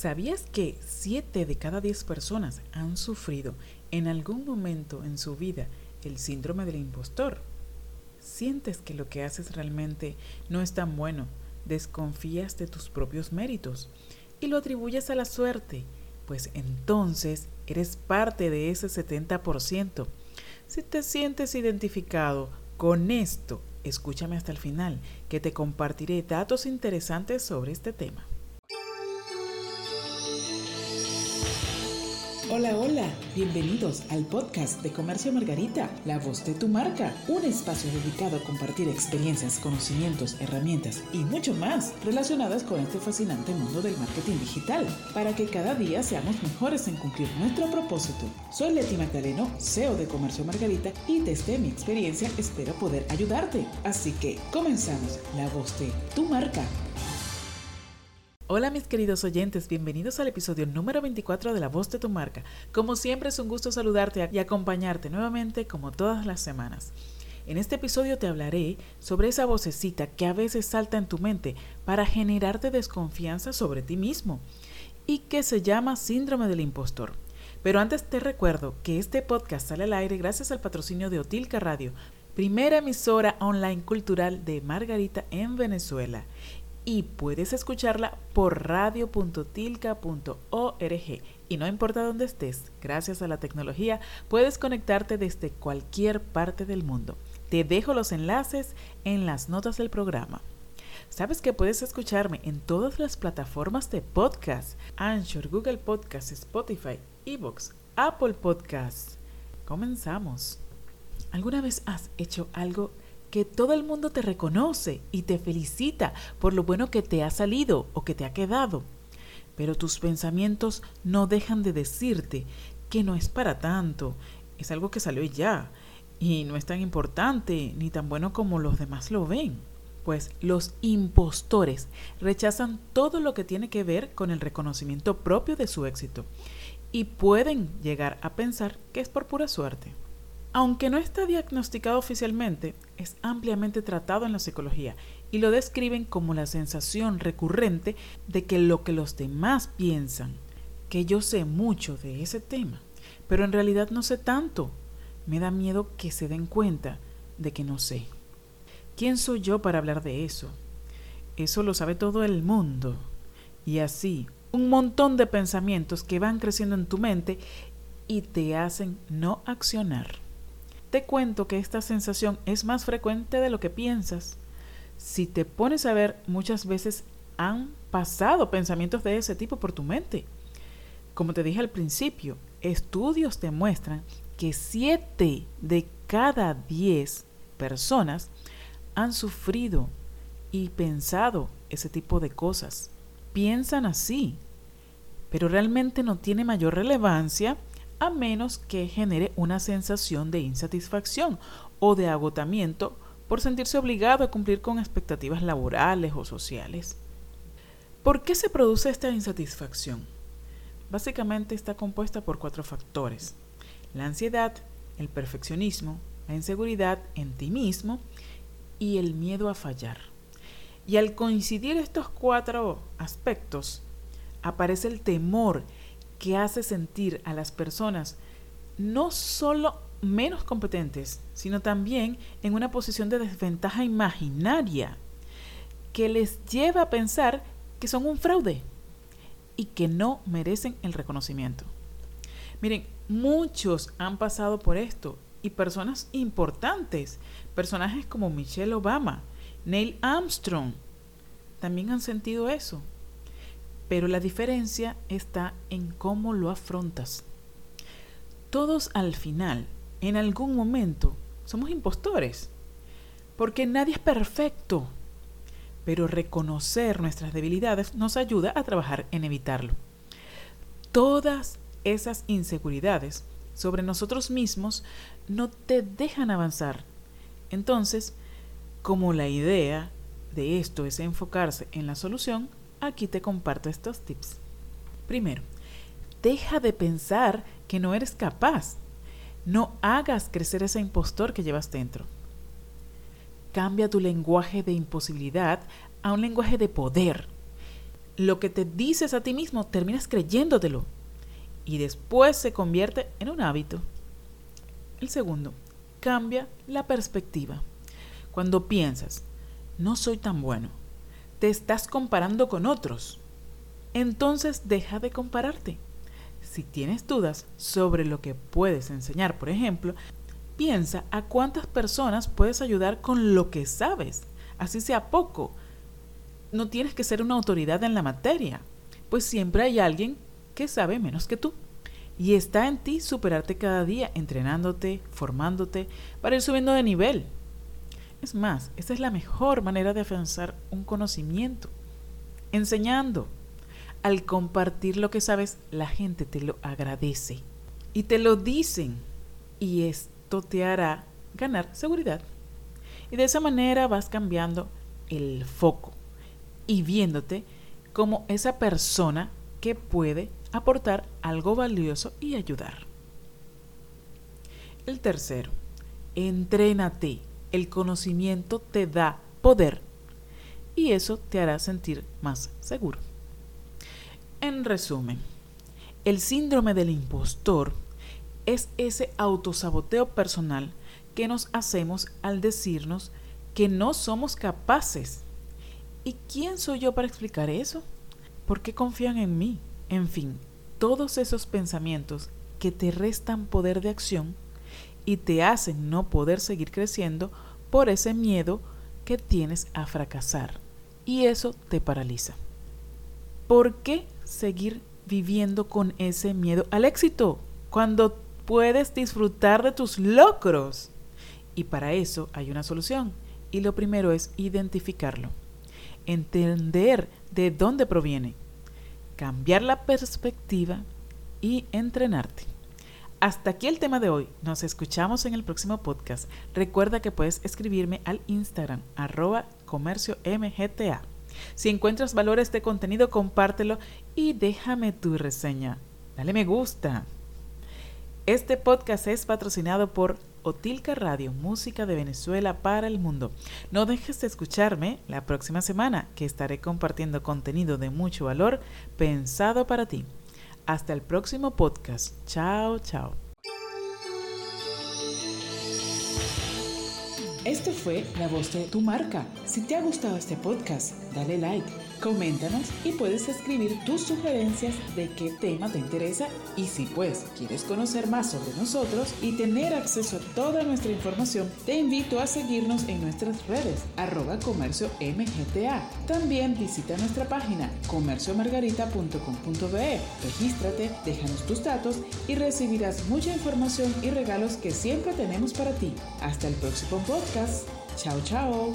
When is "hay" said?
329.62-329.80, 412.32-412.50